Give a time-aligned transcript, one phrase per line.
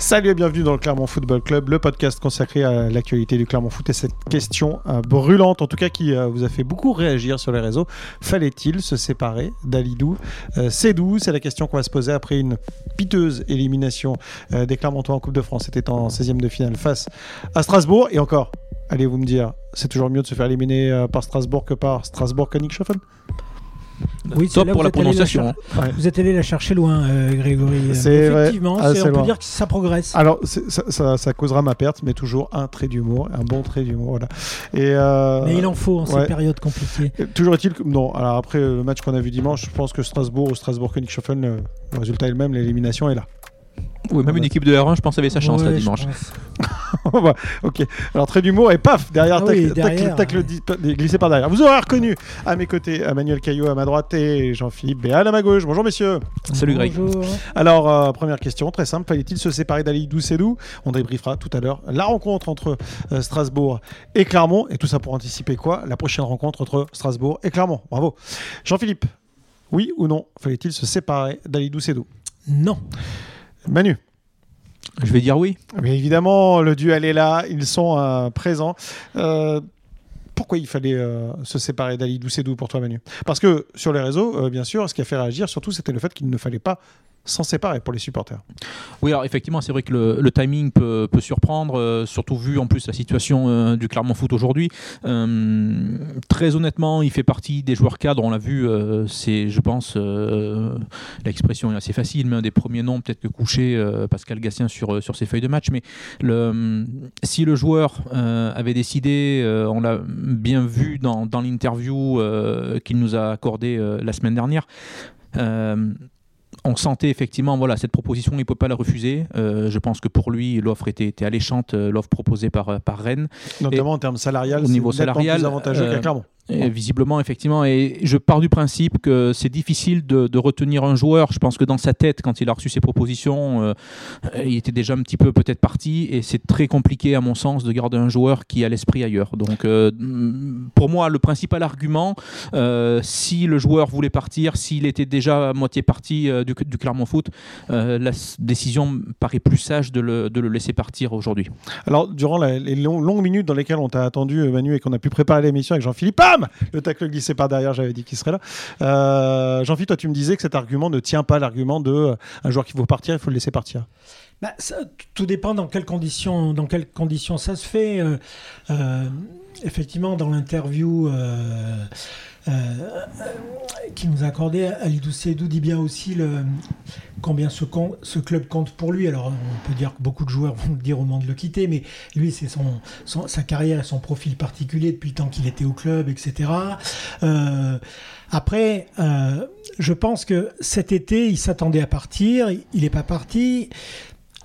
[0.00, 3.68] Salut et bienvenue dans le Clermont Football Club, le podcast consacré à l'actualité du Clermont
[3.68, 6.94] Foot et cette question euh, brûlante, en tout cas qui euh, vous a fait beaucoup
[6.94, 7.86] réagir sur les réseaux.
[8.22, 10.16] Fallait-il se séparer d'Alidou
[10.56, 12.56] euh, Cédou C'est la question qu'on va se poser après une
[12.96, 14.16] piteuse élimination
[14.54, 15.64] euh, des Clermontois en Coupe de France.
[15.66, 17.06] C'était en 16e de finale face
[17.54, 18.08] à Strasbourg.
[18.10, 18.52] Et encore,
[18.88, 22.96] allez-vous me dire, c'est toujours mieux de se faire éliminer par Strasbourg que par Strasbourg-Königshofen
[24.36, 25.42] Oui, Top pour la prononciation.
[25.42, 25.90] cher- Ouais.
[25.96, 27.94] Vous êtes allé la chercher loin, euh, Grégory.
[27.94, 28.42] C'est vrai.
[28.42, 29.20] Effectivement, Ah, c'est- c'est on loin.
[29.20, 30.14] peut dire que ça progresse.
[30.14, 33.82] Alors, ça, ça- ça causera ma perte, mais toujours un trait d'humour, un bon trait
[33.82, 34.10] d'humour.
[34.10, 34.28] Voilà.
[34.74, 36.20] Et euh, Mais il en faut en ouais.
[36.22, 37.12] ces périodes compliquées.
[37.18, 37.82] Et Toujours est-il que.
[37.82, 40.54] Non, alors après euh, le match qu'on a vu dimanche, je pense que Strasbourg ou
[40.54, 41.40] Strasbourg-Königshofen,
[41.92, 43.24] le résultat est le même, l'élimination est là.
[44.12, 46.06] Oui, même une équipe de R1, je pense, avait sa chance là Ouais, je dimanche.
[47.62, 49.46] ok, alors trait d'humour et paf, derrière, Ah
[50.16, 50.76] tacle, oui, ouais.
[50.82, 51.48] di- glissé par derrière.
[51.48, 55.32] Vous aurez reconnu à mes côtés Emmanuel Caillot à ma droite et Jean-Philippe Béal à
[55.32, 55.64] ma gauche.
[55.64, 56.18] Bonjour messieurs.
[56.52, 56.92] Salut Greg.
[56.94, 57.24] Bonjour.
[57.54, 59.06] Alors, euh, première question, très simple.
[59.06, 60.56] Fallait-il se séparer d'Ali Doucedou?
[60.84, 62.76] On débriefera tout à l'heure la rencontre entre
[63.12, 63.80] euh, Strasbourg
[64.14, 64.66] et Clermont.
[64.70, 65.84] Et tout ça pour anticiper quoi?
[65.86, 67.80] La prochaine rencontre entre Strasbourg et Clermont.
[67.90, 68.16] Bravo.
[68.64, 69.04] Jean-Philippe,
[69.72, 72.06] oui ou non Fallait-il se séparer d'Ali Doucedou?
[72.48, 72.78] Non.
[73.68, 73.96] Manu
[75.02, 75.56] Je vais dire oui.
[75.80, 78.74] Mais évidemment, le duel est là, ils sont euh, présents.
[79.16, 79.60] Euh,
[80.34, 83.00] pourquoi il fallait euh, se séparer d'Ali Doucedou pour toi, Manu?
[83.26, 85.98] Parce que sur les réseaux, bien sûr, ce qui a fait réagir, surtout, c'était le
[85.98, 86.80] fait qu'il ne fallait pas
[87.24, 88.40] s'en séparer pour les supporters.
[89.02, 92.86] Oui, alors effectivement, c'est vrai que le, timing peut, surprendre, euh, surtout vu en plus
[92.86, 94.68] la situation euh, du Clermont Foot aujourd'hui.
[95.04, 95.98] Euh,
[96.28, 98.68] très honnêtement, il fait partie des joueurs cadres, on l'a vu,
[99.06, 99.96] c'est, je pense,
[101.24, 104.68] l'expression est assez facile, mais un des premiers noms, peut-être que couché euh, Pascal Gassien
[104.68, 105.66] sur, ses feuilles de match.
[105.70, 105.82] Mais
[107.22, 112.20] si le joueur avait décidé, on l'a bien vu dans, dans l'interview
[112.84, 114.66] qu'il nous a accordée la semaine dernière,
[116.64, 120.00] on sentait effectivement voilà cette proposition il ne peut pas la refuser Euh, je pense
[120.00, 123.28] que pour lui l'offre était, était alléchante euh, l'offre proposée par, par Rennes
[123.60, 126.24] Notamment en termes salarial, Au niveau salarial, plus avantageux euh, qu'à Clermont.
[126.48, 131.32] Visiblement, effectivement, et je pars du principe que c'est difficile de, retenir un joueur.
[131.32, 133.74] Je pense que dans sa tête, quand il a reçu ses propositions, euh,
[134.44, 137.62] il était déjà un petit peu peut-être parti, et c'est très compliqué, à mon sens,
[137.62, 139.36] de garder un joueur qui a l'esprit ailleurs.
[139.36, 139.90] Donc, euh,
[140.74, 142.14] pour moi, le principal argument,
[142.54, 147.28] euh, si le joueur voulait partir, s'il était déjà à moitié parti du, Clermont Foot,
[147.68, 151.48] la décision paraît plus sage de le, de le laisser partir aujourd'hui.
[151.86, 154.98] Alors, durant les long- longues minutes dans lesquelles on t'a attendu, Manu, et qu'on a
[154.98, 156.20] pu préparer l'émission avec Jean-Philippe,
[156.72, 158.40] Le tacle glissé par derrière, j'avais dit qu'il serait là.
[158.82, 162.16] Euh, Jean-Philippe, toi, tu me disais que cet argument ne tient pas l'argument de euh,
[162.44, 163.86] un joueur qui veut partir, il faut le laisser partir.
[164.42, 164.54] Bah,
[165.12, 168.00] tout dépend dans quelles conditions, dans quelles conditions ça se fait.
[168.00, 168.16] Euh,
[168.70, 169.04] euh,
[169.62, 171.10] effectivement, dans l'interview
[173.94, 176.16] qui nous a accordé, Alidou Seydou dit bien aussi
[177.20, 179.08] combien ce, club compte pour lui.
[179.08, 181.66] Alors, on peut dire que beaucoup de joueurs vont dire au moment de le quitter,
[181.66, 181.82] mais
[182.14, 182.48] lui, c'est
[183.04, 186.50] sa carrière et son profil particulier depuis le temps qu'il était au club, etc.
[187.22, 187.78] Euh,
[188.30, 189.46] après, euh,
[189.78, 192.50] je pense que cet été, il s'attendait à partir.
[192.72, 193.70] Il n'est pas parti.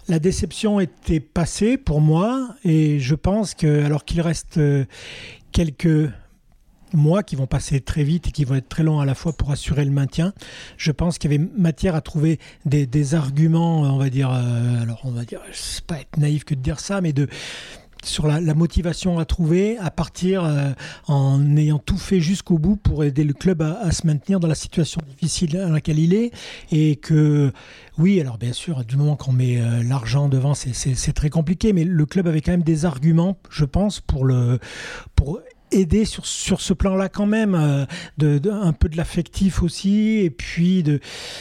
[0.07, 4.85] La déception était passée pour moi et je pense que alors qu'il reste euh,
[5.51, 6.11] quelques
[6.95, 9.33] mois qui vont passer très vite et qui vont être très longs à la fois
[9.33, 10.33] pour assurer le maintien,
[10.77, 15.01] je pense qu'il y avait matière à trouver des, arguments, on va dire, euh, alors
[15.03, 17.27] on va dire, c'est pas être naïf que de dire ça, mais de
[18.05, 20.71] sur la, motivation à trouver à partir euh,
[21.07, 24.55] en ayant tout fait jusqu'au bout pour aider le club à, se maintenir dans la
[24.55, 26.31] situation difficile dans laquelle il est.
[26.71, 27.51] Et que
[27.97, 31.83] oui alors bien sûr du moment qu'on met euh, l'argent devant c'est très compliqué mais
[31.83, 34.59] le club avait quand même des arguments je pense pour le
[35.15, 35.39] pour
[35.75, 37.85] aider sur, sur ce plan-là quand même, euh,
[38.17, 40.99] de, de- un peu de l'affectif aussi, et puis de,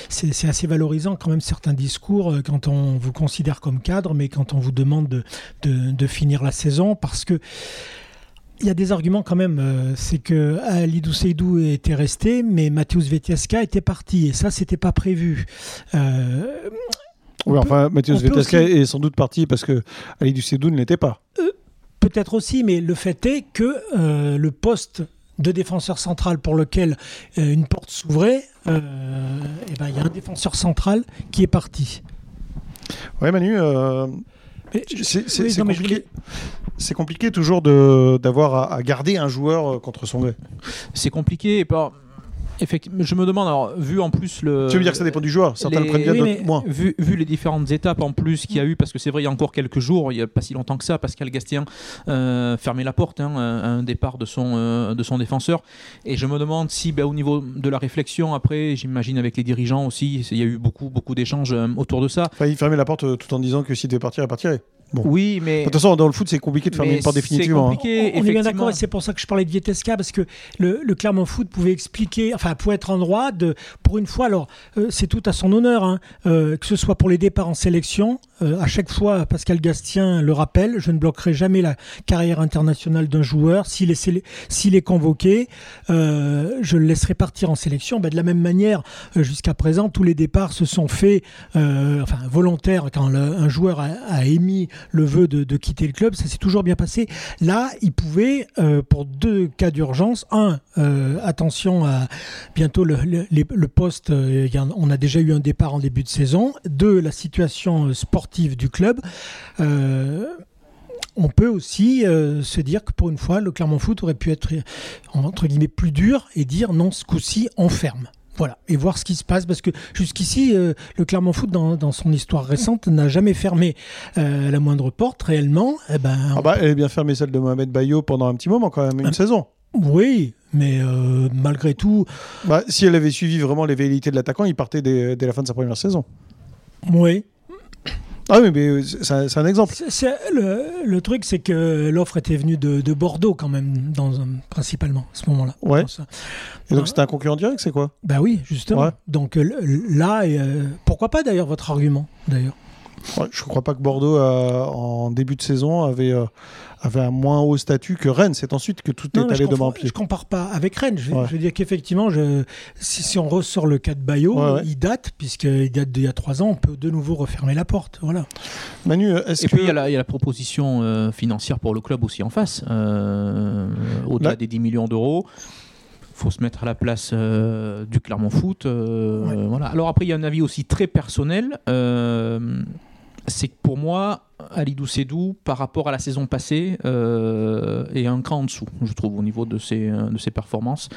[0.08, 4.14] c'est, c'est assez valorisant quand même certains discours euh, quand on vous considère comme cadre,
[4.14, 5.22] mais quand on vous demande de,
[5.62, 7.38] de, de finir la saison, parce que
[8.60, 12.70] il y a des arguments quand même, euh, c'est que Alidou Seydou était resté, mais
[12.70, 15.46] Mateusz Vetieska était parti, et ça c'était pas prévu.
[15.94, 16.58] Euh,
[17.46, 19.82] Oui, enfin, peut Sveteska aussi- est sans doute parti parce que
[20.20, 21.20] Ali Ducedou ne l'était pas.
[22.04, 25.02] Peut-être aussi, mais le fait est que euh, le poste
[25.38, 26.98] de défenseur central pour lequel
[27.38, 28.80] euh, une porte s'ouvrait, euh,
[29.68, 31.02] eh ben, il y a un défenseur central
[31.32, 32.02] qui est parti.
[33.22, 34.06] Ouais, Manu, euh,
[35.02, 35.82] c'est oui, compliqué.
[35.82, 36.04] voulais-
[36.76, 40.34] C'est compliqué toujours de- d'avoir à, à garder un joueur contre son gré.
[40.92, 41.60] c'est compliqué.
[41.60, 41.92] et par-
[42.60, 44.68] Effectivement, je me demande, alors, vu en plus le.
[44.70, 46.44] Tu veux dire que ça dépend du joueur Certains les- le prennent bien, oui, d'autres
[46.44, 46.62] moins.
[46.66, 49.22] Vu, vu les différentes étapes en plus qu'il y a eu, parce que c'est vrai,
[49.22, 51.30] il y a encore quelques jours, il n'y a pas si longtemps que ça, Pascal
[51.30, 51.64] Gastien
[52.08, 55.62] euh, fermait la porte hein, à un départ de son, euh, de son défenseur.
[56.04, 59.42] Et je me demande si, ben, au niveau de la réflexion, après, j'imagine avec les
[59.42, 62.28] dirigeants aussi, il y a eu beaucoup, beaucoup d'échanges euh, autour de ça.
[62.32, 64.60] Enfin, il fermait la porte euh, tout en disant que s'il devait partir, il partirait.
[64.94, 65.02] Bon.
[65.04, 65.60] Oui, mais.
[65.60, 67.68] De toute façon, dans le foot, c'est compliqué de fermer une porte c'est définitivement.
[67.68, 67.74] hein.
[67.74, 70.12] compliqué, On est bien d'accord, et c'est pour ça que je parlais de Vietesca, parce
[70.12, 70.24] que
[70.58, 74.26] le, le Clermont Foot pouvait expliquer, enfin, pouvait être en droit de, pour une fois,
[74.26, 74.46] alors,
[74.78, 77.54] euh, c'est tout à son honneur, hein, euh, que ce soit pour les départs en
[77.54, 81.76] sélection, euh, à chaque fois, Pascal Gastien le rappelle, je ne bloquerai jamais la
[82.06, 83.66] carrière internationale d'un joueur.
[83.66, 85.48] S'il est, s'il est convoqué,
[85.90, 88.00] euh, je le laisserai partir en sélection.
[88.00, 88.82] Ben, de la même manière,
[89.16, 91.22] jusqu'à présent, tous les départs se sont faits,
[91.56, 95.92] euh, enfin, volontaires, quand le- un joueur a, a émis le vœu de, quitter le
[95.92, 97.08] club, ça s'est toujours bien passé.
[97.40, 102.08] Là, il pouvait, euh, pour deux cas d'urgence, un, euh, attention à
[102.54, 106.54] bientôt le, poste, euh, on a déjà eu un départ en début de saison.
[106.64, 109.00] Deux, la situation sportive du club.
[111.16, 114.48] On peut aussi se dire que pour une fois, le Clermont Foot aurait pu être
[115.12, 118.08] entre guillemets plus dur et dire non, ce coup-ci, on ferme.
[118.36, 121.76] Voilà, et voir ce qui se passe, parce que jusqu'ici, euh, le Clermont Foot, dans,
[121.76, 123.76] dans son histoire récente, n'a jamais fermé
[124.18, 125.74] euh, la moindre porte réellement.
[125.88, 128.48] Eh ben, Ah bah, elle est bien fermée celle de Mohamed Bayo pendant un petit
[128.48, 129.12] moment quand même, une Ah.
[129.12, 129.46] saison.
[129.72, 132.04] Oui, mais euh, malgré tout,
[132.44, 135.32] Bah, si elle avait suivi vraiment les velléités de l'attaquant, il partait dès, dès la
[135.32, 136.04] fin de sa première saison.
[136.92, 137.24] oui.
[138.30, 139.74] Ah oui, mais euh, c'est un, exemple.
[140.32, 144.12] Le, le truc, c'est que l'offre était venue de, de Bordeaux quand même, dans,
[144.48, 145.54] principalement, à ce moment-là.
[145.60, 145.84] Ouais.
[146.70, 147.90] Et donc c'était un concurrent direct, c'est quoi?
[148.02, 148.82] Bah oui, justement.
[148.84, 148.90] Ouais.
[149.08, 149.50] Donc euh,
[149.88, 152.54] là, euh, pourquoi pas d'ailleurs votre argument, d'ailleurs?
[153.18, 156.24] Ouais, Je crois pas que Bordeaux, euh, en début de saison, avait, euh,
[156.80, 158.34] avait un moins haut statut que Rennes.
[158.34, 159.88] C'est ensuite que tout Non, est allé je, de main en compare, pied.
[159.88, 160.98] je compare pas avec Rennes.
[160.98, 161.24] Je, Ouais.
[161.26, 162.08] je veux dire qu'effectivement,
[162.76, 164.62] si, si on ressort le cas de Bayo, Ouais, ouais.
[164.64, 167.64] il date, puisqu'il date d'il y a trois ans, on peut de nouveau refermer la
[167.64, 167.98] porte.
[168.02, 168.26] Voilà.
[168.86, 169.56] Manu, est-ce Et que...
[169.56, 172.04] puis il y, a la- il y a la proposition euh, financière pour le club
[172.04, 173.68] aussi en face, euh,
[174.08, 175.26] au-delà Là- des 10 millions d'euros.
[176.16, 178.66] faut se mettre à la place euh, du Clermont Foot.
[178.66, 179.48] euh, Ouais.
[179.48, 179.66] voilà.
[179.66, 181.58] Alors après, il y a un avis aussi très personnel.
[181.68, 182.62] euh,
[183.26, 188.20] c'est que pour moi, Alidou Sedou, par rapport à la saison passée, euh, est un
[188.20, 190.88] cran en dessous, je trouve, au niveau de ses, euh, de ses performances.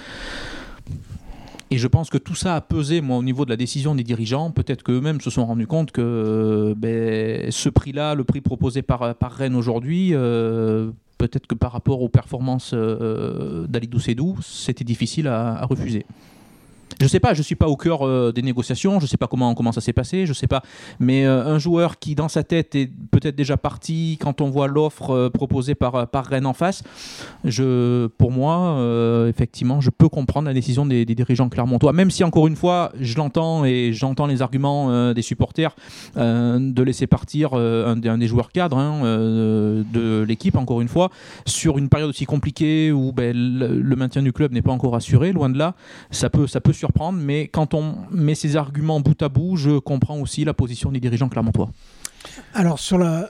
[1.69, 4.03] Et je pense que tout ça a pesé, moi, au niveau de la décision des
[4.03, 4.51] dirigeants.
[4.51, 9.55] Peut-être qu'eux-mêmes se sont rendus compte que ben, ce prix-là, le prix proposé par, Rennes
[9.55, 13.99] aujourd'hui, euh, peut-être que par rapport aux performances euh, d'Alidou
[14.41, 16.05] c'était difficile à refuser.
[16.99, 19.53] Je sais pas, je suis pas au cœur euh, des négociations, je sais pas comment,
[19.53, 20.63] comment ça s'est passé, je sais pas.
[20.99, 24.67] Mais euh, un joueur qui, dans sa tête, est peut-être déjà parti quand on voit
[24.67, 26.83] l'offre euh, proposée par, par Rennes en face,
[27.43, 28.77] je, pour moi,
[29.27, 32.91] effectivement, je peux comprendre la décision des, des dirigeants clermontois, même si, encore une fois,
[32.99, 35.75] je l'entends et j'entends les arguments des supporters
[36.15, 41.09] de laisser partir un, des- joueurs cadres hein, de l'équipe, encore une fois,
[41.45, 44.95] sur une période aussi compliquée où ben, le, le maintien du club n'est pas encore
[44.95, 45.75] assuré, loin de là,
[46.11, 49.79] ça peut, ça peut surprendre, mais quand on met ces arguments bout à bout, je
[49.79, 51.69] comprends aussi la position des dirigeants clermontois.
[52.53, 53.29] Alors sur la,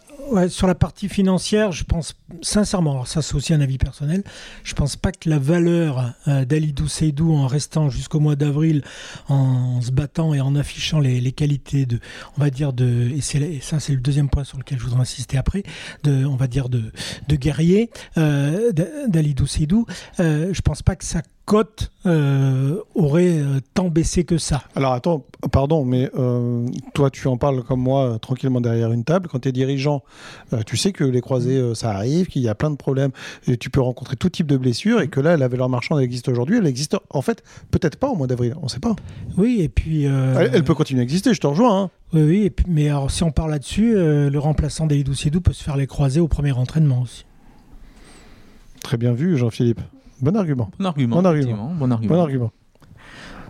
[0.49, 4.23] sur la partie financière, je pense sincèrement, alors ça c'est aussi un avis personnel,
[4.63, 8.83] je pense pas que la valeur euh, d'Alidou Seydou en restant jusqu'au mois d'avril,
[9.27, 11.99] en se battant et en affichant les, les qualités de,
[12.37, 13.21] on va dire de, et,
[13.61, 15.63] ça c'est le deuxième point sur lequel je voudrais insister après,
[16.03, 16.91] de, on va dire de,
[17.27, 18.71] de guerrier euh,
[19.07, 19.85] d'Alidou Seydou,
[20.19, 24.63] euh, je pense pas que sa cote euh, aurait euh, tant baissé que ça.
[24.75, 29.29] Alors attends, pardon, mais euh, toi tu en parles comme moi, tranquillement derrière une table.
[29.31, 30.03] Quand tu es dirigeant,
[30.51, 33.11] euh, tu sais que les croisés, ça arrive, qu'il y a plein de problèmes,
[33.47, 36.03] et tu peux rencontrer tout type de blessures, et que là, la valeur marchande elle
[36.03, 38.93] existe aujourd'hui, elle existe en fait peut-être pas au mois d'avril, on sait pas.
[39.37, 40.03] Oui, et puis...
[40.03, 41.83] Elle, elle peut continuer à exister, je te rejoins.
[41.83, 41.89] hein.
[42.11, 45.53] Oui, oui, et puis- mais alors si on parle là-dessus, le remplaçant d'Elidou Siedou peut
[45.53, 47.25] se faire les croisés au premier entraînement aussi.
[48.83, 49.79] Très bien vu, Jean-Philippe.
[50.21, 50.69] Bon argument.
[50.79, 51.15] Bon argument.
[51.17, 51.71] Bon argument.
[51.77, 52.13] Bon argument.
[52.15, 52.51] Bon argument.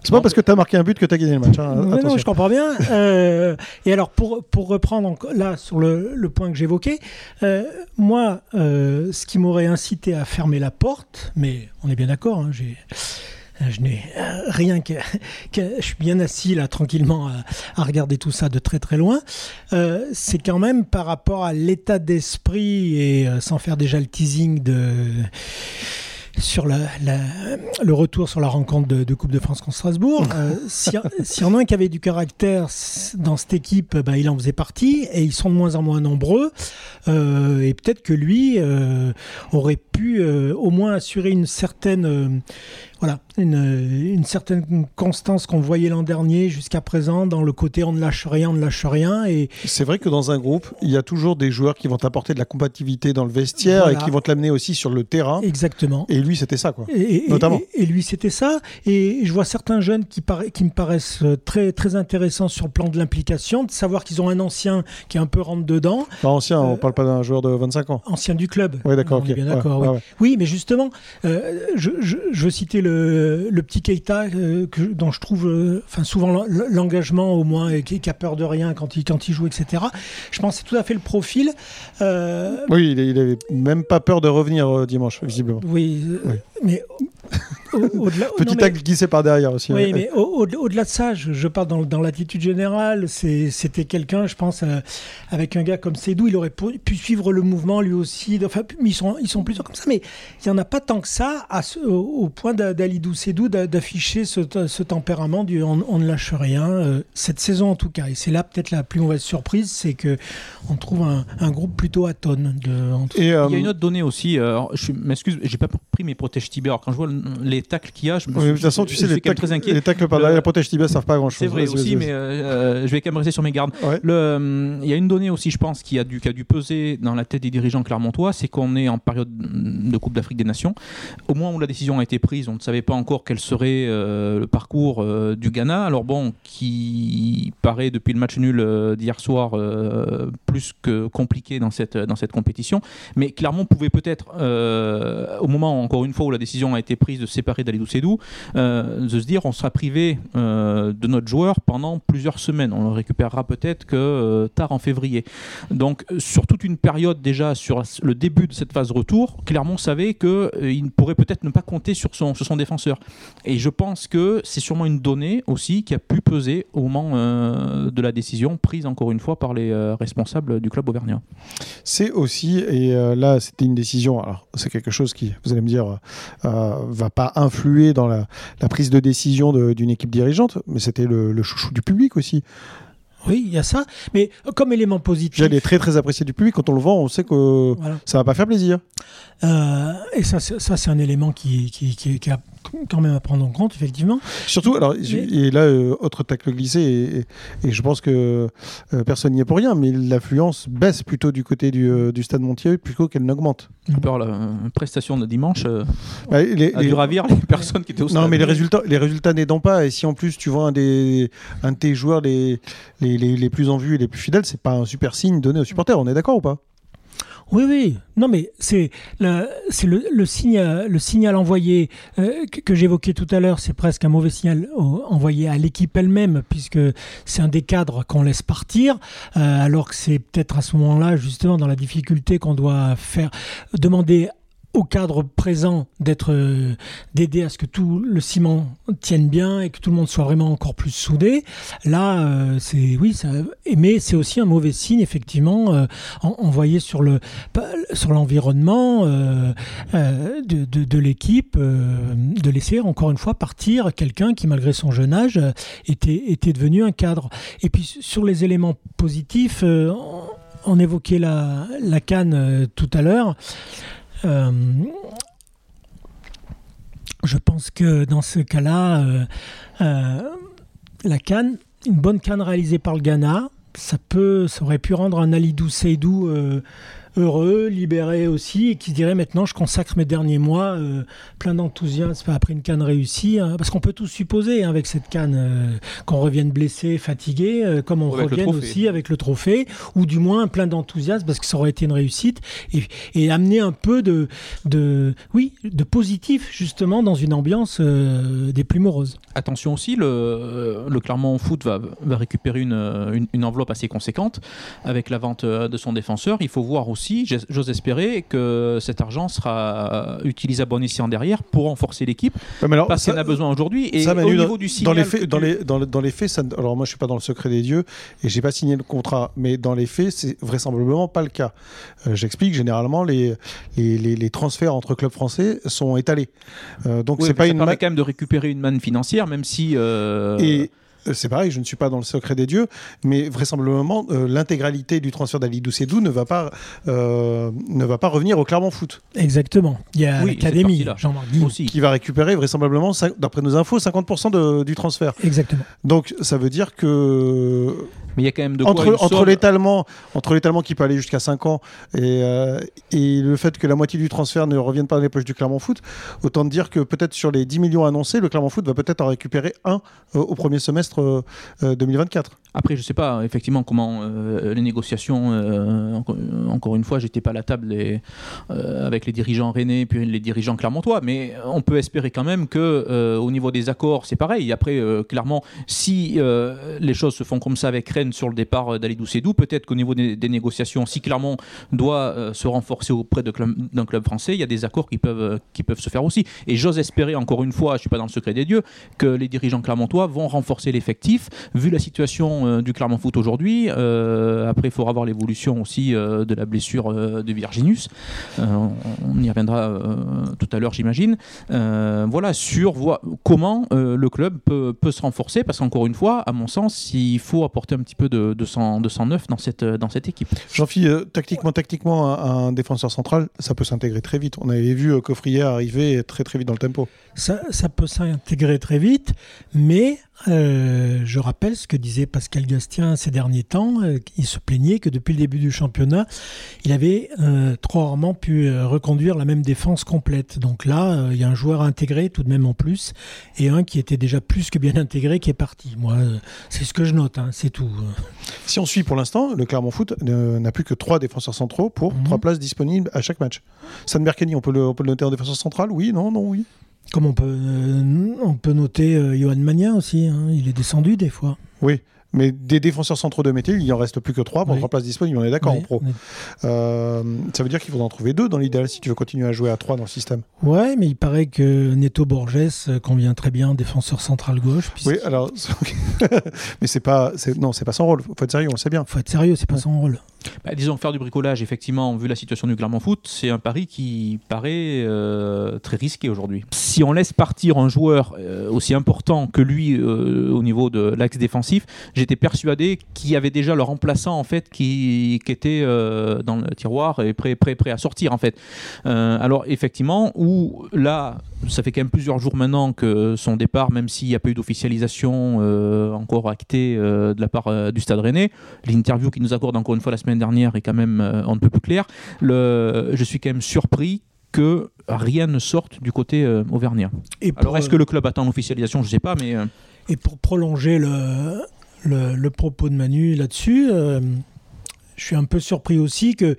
[0.04, 1.58] C'est pas parce que tu as marqué un but que tu as gagné le match.
[1.60, 1.76] hein.
[2.04, 2.70] Non, je comprends bien.
[2.92, 3.56] Euh,
[3.86, 7.00] et alors, pour, pour reprendre là sur le, le point que j'évoquais,
[7.44, 7.64] euh,
[7.98, 12.40] moi, euh, ce qui m'aurait incité à fermer la porte, mais on est bien d'accord,
[12.40, 12.78] hein, j'ai.
[13.72, 14.04] Je n'ai
[14.50, 14.94] rien que,
[15.52, 17.34] que- Je suis bien assis là tranquillement à,
[17.76, 19.20] à regarder tout ça de très très loin.
[19.74, 24.06] Euh, c'est quand même par rapport à l'état d'esprit et euh, sans faire déjà le
[24.06, 24.94] teasing de
[26.40, 27.18] sur la, la-
[27.84, 30.24] le retour sur la rencontre de, de Coupe de France contre Strasbourg.
[30.36, 32.68] Euh, S'il s'il y en a un qui avait du caractère
[33.16, 36.00] dans cette équipe, bah, il en faisait partie et ils sont de moins en moins
[36.02, 36.52] nombreux.
[37.08, 39.14] Euh, et peut-être que lui euh,
[39.52, 42.30] aurait pu euh, au moins assurer une certaine, euh,
[43.00, 43.54] voilà, une,
[44.14, 48.26] une certaine constance qu'on voyait l'an dernier jusqu'à présent dans le côté on ne lâche
[48.28, 49.26] rien, on ne lâche rien.
[49.26, 52.04] Et c'est vrai que dans un groupe, il y a toujours des joueurs qui vont
[52.04, 54.00] apporter de la compatibilité dans le vestiaire Voilà.
[54.00, 55.42] et qui vont te l'amener aussi sur le terrain.
[55.42, 56.06] exactement.
[56.10, 56.86] Et lui, c'était ça, quoi.
[56.94, 57.60] Et, et- Notamment.
[57.76, 58.60] et- et lui, c'était ça.
[58.86, 62.72] Et je vois certains jeunes qui, paraît- qui me paraissent très, très intéressants sur le
[62.72, 66.06] plan de l'implication, de savoir qu'ils ont un ancien qui est un peu rentre dedans,
[66.14, 68.02] Enfin, ancien, on Euh, parle pas d'un joueur de 25 ans.
[68.06, 68.78] ancien du club.
[68.86, 69.94] Oui, d'accord, On est bien d'accord, ouais, oui.
[69.96, 70.02] ouais.
[70.20, 70.90] Oui, mais justement,
[71.26, 75.48] euh, je, je, je veux citer le, le petit Keita, euh, que, dont je trouve
[75.48, 78.96] euh, enfin, souvent l'en- l'engagement au moins, et qui, qui a peur de rien quand
[78.96, 79.84] il, quand il joue, etc.
[80.32, 81.52] Je pense que c'est tout à fait le profil.
[82.02, 85.62] Euh, Oui, il, il avait même pas peur de revenir dimanche, visiblement.
[85.66, 86.34] oui, Oui.
[86.64, 86.84] mais
[87.74, 88.28] au-delà.
[88.38, 89.74] Petit non, mais- tacle glissé par derrière aussi.
[89.74, 93.08] Oui, mais au- au- au-delà de ça, je, je parle dans, dans l'attitude générale.
[93.08, 94.80] c'est- C'était quelqu'un, je pense, euh,
[95.30, 98.40] avec un gars comme Sédou, il aurait pu, pu suivre le mouvement lui aussi.
[98.46, 101.02] Enfin, ils sont, ils sont plutôt comme ça, mais il n'y en a pas tant
[101.02, 105.44] que ça à ce- au, au point d'a- d'Alidou Sédou d'a- d'afficher ce, ce tempérament
[105.44, 108.08] du on, on ne lâche rien, euh, cette saison en tout cas.
[108.08, 110.18] Et c'est là peut-être la plus mauvaise surprise, c'est que
[110.70, 112.56] on trouve un, un groupe plutôt atone.
[112.64, 114.40] De, euh, Il y a une autre donnée aussi.
[114.40, 116.50] euh, je m'excuse, j'ai pas pris mes protèges.
[116.66, 117.22] Alors quand je vois le-
[117.58, 119.06] les tacles qu'il y a, je me oui, suis- de toute façon, tu je sais,
[119.06, 119.74] suis les tacles, très inquiet.
[119.74, 121.40] les tacles par derrière la protège tibia servent pas grand chose.
[121.40, 123.72] C'est vrai aussi, mais euh, je vais quand même rester sur mes gardes.
[123.84, 126.98] Il y a une donnée aussi, je pense, qui a, dû, qui a dû peser
[126.98, 130.44] dans la tête des dirigeants clermontois, c'est qu'on est en période de Coupe d'Afrique des
[130.44, 130.74] Nations.
[131.28, 133.86] Au moment où la décision a été prise, on ne savait pas encore quel serait
[133.88, 135.86] euh, le parcours euh, du Ghana.
[135.86, 139.52] Alors bon, qui paraît depuis le match nul euh, d'hier soir
[140.46, 142.82] plus que compliqué dans cette, dans cette compétition.
[143.16, 144.26] Mais Clermont pouvait peut-être,
[145.42, 148.20] au moment encore une fois où la décision a été prise de séparer Dalidou
[148.56, 152.74] euh, de se dire on sera privé euh, de notre joueur pendant plusieurs semaines.
[152.74, 155.24] On le récupérera peut-être que euh, tard en février.
[155.72, 159.78] Donc euh, sur toute une période déjà, sur le début de cette phase retour, Clermont
[159.78, 163.00] savait qu'il pourrait peut-être ne pas compter sur son, sur son défenseur.
[163.46, 167.12] Et je pense que c'est sûrement une donnée aussi qui a pu peser au moment
[167.16, 171.22] de la décision prise encore une fois par les responsables du club auvergnat.
[171.84, 175.68] C'est aussi, et là c'était une décision, alors c'est quelque chose qui, vous allez me
[175.68, 176.00] dire,
[176.44, 178.28] va pas influer dans la,
[178.62, 182.44] la prise de décision d'une équipe dirigeante, mais c'était le, le chouchou du public aussi.
[183.28, 183.84] Oui, il y a ça.
[184.14, 185.44] Mais comme élément positif.
[185.46, 187.98] Il est très très apprécié du public, quand on le vend, on sait que Voilà.
[188.06, 188.80] ça va pas faire plaisir.
[189.44, 192.40] Euh, et ça, c'est- ça c'est un élément qui, qui, qui, qui a
[192.90, 194.20] quand même à prendre en compte, effectivement.
[194.48, 198.48] Surtout, alors, Mais- et là, euh, autre tacle glissé, et, et- et je pense que
[198.94, 202.24] euh, personne n'y est pour rien, mais l'affluence baisse plutôt du côté du, euh, du
[202.24, 203.70] stade Montier plutôt qu'elle n'augmente.
[204.04, 205.84] Alors, la euh, prestation de dimanche euh,
[206.30, 208.22] Bah, les- a les- dû ravir les personnes qui étaient au stade.
[208.22, 210.72] Non, mais les résultats, les résultats n'aidant pas, et si en plus tu vois un,
[210.72, 211.32] des,
[211.64, 212.60] un de tes joueurs les,
[213.02, 215.42] les, les, les plus en vue et les plus fidèles, c'est pas un super signe
[215.42, 216.58] donné aux supporters, on est d'accord ou pas?
[217.52, 217.98] Oui, oui.
[218.18, 218.90] Non, mais c'est
[219.20, 221.90] le, signal envoyé
[222.20, 223.60] euh, que, que j'évoquais tout à l'heure.
[223.60, 226.80] C'est presque un mauvais signal au- envoyé à l'équipe elle-même, puisque
[227.26, 229.00] c'est un des cadres qu'on laisse partir,
[229.38, 233.32] euh, alors que c'est peut-être à ce moment-là, justement, dans la difficulté qu'on doit faire
[233.74, 234.30] demander
[234.74, 236.76] au cadre présent d'être euh,
[237.16, 238.68] d'aider à ce que tout le ciment
[239.02, 241.44] tienne bien et que tout le monde soit vraiment encore plus soudé.
[241.84, 243.30] Là, euh, c'est oui, ça,
[243.76, 245.86] mais c'est aussi un mauvais signe effectivement euh,
[246.22, 247.20] en- envoyé sur le
[247.94, 255.14] sur l'environnement de, l'équipe de laisser encore une fois partir quelqu'un qui malgré son jeune
[255.14, 255.40] âge
[255.88, 257.30] était était devenu un cadre.
[257.62, 263.36] Et puis sur les éléments positifs, on, évoquait la canne tout à l'heure.
[264.26, 264.52] Euh,
[267.24, 269.26] je pense que dans ce cas-là, euh,
[269.82, 270.22] euh,
[271.04, 275.20] la canne, une bonne canne réalisée par le Ghana, ça peut, ça aurait pu rendre
[275.20, 276.32] un Alidou Seydou
[277.18, 281.04] heureux, libéré aussi, et qui dirait maintenant je consacre mes derniers mois euh,
[281.40, 285.10] plein d'enthousiasme après une canne réussie, hein, parce qu'on peut tous supposer hein, avec cette
[285.10, 289.68] canne euh, qu'on revienne blessé, fatigué, euh, comme on avec revienne aussi avec le trophée,
[289.96, 292.42] ou du moins plein d'enthousiasme parce que ça aurait été une réussite,
[292.74, 292.84] et,
[293.16, 294.28] et amener un peu de,
[294.66, 299.18] de, oui, de positif justement dans une ambiance euh, des plus moroses.
[299.36, 302.74] Attention aussi, le, le Clermont Foot va, va récupérer une,
[303.14, 304.40] une, une enveloppe assez conséquente
[304.84, 306.38] avec la vente de son défenseur.
[306.42, 307.07] Il faut voir aussi,
[307.50, 312.68] j'ose espérer, que cet argent sera utilisé à bon escient derrière pour renforcer l'équipe Ouais,
[312.88, 313.90] parce en a besoin aujourd'hui.
[313.94, 315.56] Et ça, au Manu, niveau dans, du dans signal les que faits, tu- dans les,
[315.64, 317.50] dans, le- dans les faits, ça ne- alors moi je suis pas dans le secret
[317.50, 317.84] des dieux
[318.24, 321.54] et j'ai pas signé le contrat, mais dans les faits, c'est vraisemblablement pas le cas.
[322.08, 323.36] Euh, J'explique, généralement les,
[323.78, 326.30] les, les- les transferts entre clubs français sont étalés,
[326.86, 329.28] Euh, donc Oui, c'est pas ça une permet quand même de récupérer une manne financière,
[329.28, 329.74] même si.
[329.76, 330.68] euh, et euh,
[331.14, 332.68] c'est pareil, je ne suis pas dans le secret des dieux,
[333.04, 336.52] mais vraisemblablement, euh, l'intégralité du transfert d'Ali Doucedou ne va pas
[336.88, 339.02] euh, ne va pas revenir au Clermont Foot.
[339.16, 339.80] Exactement.
[339.96, 340.86] Il y a Oui, l'académie.
[340.98, 341.26] Jean-Marc.
[341.46, 341.66] Aussi.
[341.66, 345.14] Qui va récupérer vraisemblablement, d'après nos infos, 50% de- du transfert.
[345.24, 345.64] Exactement.
[345.84, 347.76] Donc ça veut dire que
[348.16, 348.72] Mais il y a quand même de quoi
[349.04, 349.86] entre, l'étalement
[350.16, 351.62] entre l'étalement qui peut aller jusqu'à 5 ans
[351.96, 352.60] et, euh,
[352.92, 355.34] et le fait que la moitié du transfert ne revienne pas dans les poches du
[355.34, 355.82] Clermont Foot,
[356.24, 359.08] autant dire que peut-être sur les 10 millions annoncés, le Clermont Foot va peut-être en
[359.08, 359.82] récupérer un
[360.16, 362.32] euh, au premier semestre euh, euh, 2024.
[362.54, 365.32] Après, je sais pas effectivement comment euh, les négociations.
[365.32, 366.16] euh, encore,
[366.50, 370.20] encore une fois, j'étais pas à la table euh, avec les dirigeants rennais puis les
[370.20, 374.16] dirigeants clermontois, mais on peut espérer quand même que euh, au niveau des accords, c'est
[374.16, 374.52] pareil.
[374.52, 378.36] Après, euh, clairement, si euh, les choses se font comme ça avec Rennes sur le
[378.36, 381.38] départ d'Alidou Sedou, peut-être qu'au niveau des, négociations, si Clermont
[381.72, 385.22] doit euh, se renforcer auprès d'un club français, il y a des accords qui peuvent
[385.22, 386.26] euh, qui peuvent se faire aussi.
[386.48, 388.62] Et j'ose espérer encore une fois, je suis pas dans le secret des dieux,
[388.98, 393.70] que les dirigeants clermontois vont renforcer l'effectif vu la situation euh, du Clermont Foot aujourd'hui.
[393.70, 397.88] euh, après, il faudra voir l'évolution aussi euh, de la blessure euh, de Virginus.
[398.40, 398.72] Euh, on,
[399.10, 399.96] on y reviendra euh,
[400.38, 401.18] tout à l'heure, j'imagine.
[401.52, 406.20] Euh, voilà, sur comment euh, le club peut, peut se renforcer, parce qu'encore une fois,
[406.22, 409.28] à mon sens, il faut apporter un petit peu de, de, sang, de sang neuf
[409.28, 410.30] dans cette, dans cette équipe.
[410.54, 414.36] Jean-Philippe, euh, tactiquement, tactiquement, un, un défenseur central, ça peut s'intégrer très vite.
[414.42, 416.88] On avait vu euh, Coffrier arriver très très vite dans le tempo.
[417.16, 419.14] Ça, ça peut s'intégrer très vite,
[419.54, 419.98] mais
[420.28, 423.82] euh, je rappelle ce que disait Pascal Gastien ces derniers temps.
[423.84, 426.08] euh, il se plaignait que depuis le début du championnat,
[426.66, 430.40] il avait euh, trop rarement pu euh, reconduire la même défense complète.
[430.40, 432.94] Donc là, il y a un joueur intégré tout de même en plus,
[433.38, 435.76] et un qui était déjà plus que bien intégré qui est parti.
[435.78, 435.98] Moi,
[436.50, 437.70] c'est ce que je note, hein, c'est tout.
[438.46, 441.94] Si on suit pour l'instant, le Clermont Foot n'a plus que trois défenseurs centraux pour
[441.94, 442.04] Mhm.
[442.04, 443.42] trois places disponibles à chaque match.
[443.86, 445.72] San Berkeni, on peut le, on peut le noter en défenseur central?
[445.72, 446.44] Oui, non, non, oui.
[446.94, 450.96] Comme on peut, euh, on peut noter euh, Johan Magnin aussi, hein, il est descendu
[450.98, 451.38] des fois.
[451.62, 451.82] Oui.
[452.14, 454.60] Mais des défenseurs centraux de métier, il en reste plus que trois pour Oui.
[454.62, 455.18] trois places disponibles.
[455.18, 455.82] On est d'accord Oui, en pro.
[455.84, 455.92] oui.
[456.46, 457.04] Euh,
[457.36, 459.34] ça veut dire qu'il faudra en trouver deux dans l'idéal si tu veux continuer à
[459.34, 460.22] jouer à trois dans le système.
[460.42, 464.72] Ouais, mais il paraît que Neto Borges convient très bien défenseur central gauche.
[464.74, 465.30] puisque- Oui, alors,
[466.62, 468.02] mais c'est pas, c'est- non, c'est pas son rôle.
[468.02, 468.86] Faut être sérieux, on le sait bien.
[468.86, 470.00] Faut être sérieux, c'est pas son rôle.
[470.46, 473.68] Bah, disons faire du bricolage, effectivement, vu la situation du Clermont Foot, c'est un pari
[473.68, 476.44] qui paraît euh, très risqué aujourd'hui.
[476.52, 480.94] Si on laisse partir un joueur euh, aussi important que lui euh, au niveau de
[480.98, 481.66] l'axe défensif,
[481.96, 486.56] j'étais persuadé qu'il y avait déjà le remplaçant en fait qui, qui était dans le
[486.56, 488.38] tiroir et prêt, prêt, prêt à sortir en fait.
[488.86, 493.90] Alors effectivement, où là, ça fait quand même plusieurs jours maintenant que son départ, même
[493.90, 495.38] s'il n'y a pas eu d'officialisation
[495.94, 498.32] encore actée de la part du Stade Rennais,
[498.66, 501.38] l'interview qu'il nous accorde encore une fois la semaine dernière est quand même euh, un
[501.38, 501.86] peu plus claire.
[502.22, 504.02] Le, je suis quand même surpris
[504.32, 506.92] que rien ne sorte du côté euh, auvergnat.
[507.22, 508.82] Et Alors est-ce que le club attend l'officialisation?
[508.82, 509.46] Je ne sais pas, mais euh,
[509.90, 511.42] et pour prolonger le,
[511.84, 514.02] le, le propos de Manu là-dessus, euh,
[514.98, 516.36] je suis un peu surpris aussi que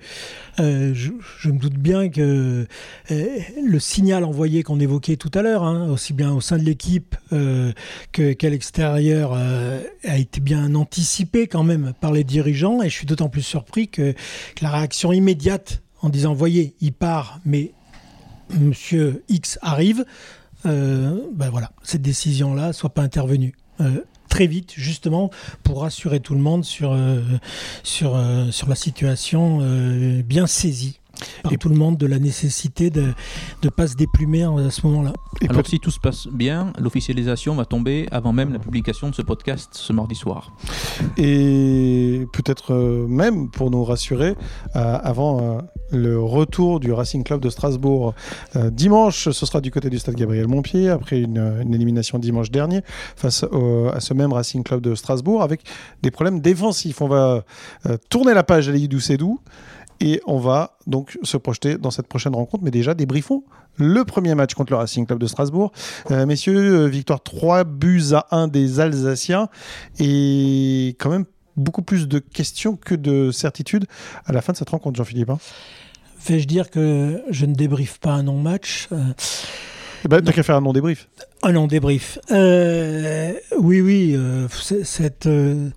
[0.59, 2.67] euh, je, me doute bien que
[3.09, 6.63] euh, le signal envoyé qu'on évoquait tout à l'heure, hein, aussi bien au sein de
[6.63, 7.71] l'équipe euh,
[8.11, 12.81] qu'à l'extérieur, a été bien anticipé quand même par les dirigeants.
[12.83, 14.13] Et je suis d'autant plus surpris que,
[14.61, 17.71] la réaction immédiate en disant voyez, il part, mais
[18.59, 20.05] Monsieur X arrive.
[20.65, 23.53] ben voilà, cette décision-là soit pas intervenue.
[24.29, 25.31] Très vite, justement,
[25.63, 27.21] pour rassurer tout le monde sur, euh,
[27.83, 30.98] sur, euh, sur la situation euh, bien saisie
[31.43, 33.13] par Et- tout le monde de la nécessité de
[33.63, 35.13] ne pas se déplumer à ce moment-là.
[35.41, 39.15] Et alors si tout se passe bien, l'officialisation va tomber avant même la publication de
[39.15, 40.51] ce podcast ce mardi soir.
[41.17, 44.35] Et peut-être euh, même pour nous rassurer,
[44.75, 48.13] euh, avant euh, le retour du Racing Club de Strasbourg
[48.55, 52.51] euh, dimanche, ce sera du côté du stade Gabriel Montpied, après une, une élimination dimanche
[52.51, 52.81] dernier
[53.15, 55.61] face au- à ce même Racing Club de Strasbourg, avec
[56.01, 57.01] des problèmes défensifs.
[57.01, 57.43] On va
[57.85, 59.39] euh, tourner la page à l'Idou Sédou
[60.01, 63.43] et on va donc se projeter dans cette prochaine rencontre, mais déjà débriefons
[63.77, 65.71] le premier match contre le Racing Club de Strasbourg.
[66.11, 69.47] Euh, messieurs, euh, victoire 3 buts à 1 des Alsaciens
[69.99, 73.85] et quand même beaucoup plus de questions que de certitudes
[74.25, 75.29] à la fin de cette rencontre, Jean-Philippe.
[75.29, 75.39] hein.
[76.27, 78.97] Vais-je dire que je ne débriefe pas un non-match Euh,
[80.03, 81.07] Eh ben, T'as qu'à faire un non-débrief.
[81.43, 82.19] Un non-débrief.
[82.31, 84.47] Euh, oui, oui, euh,
[84.83, 85.69] cette, euh,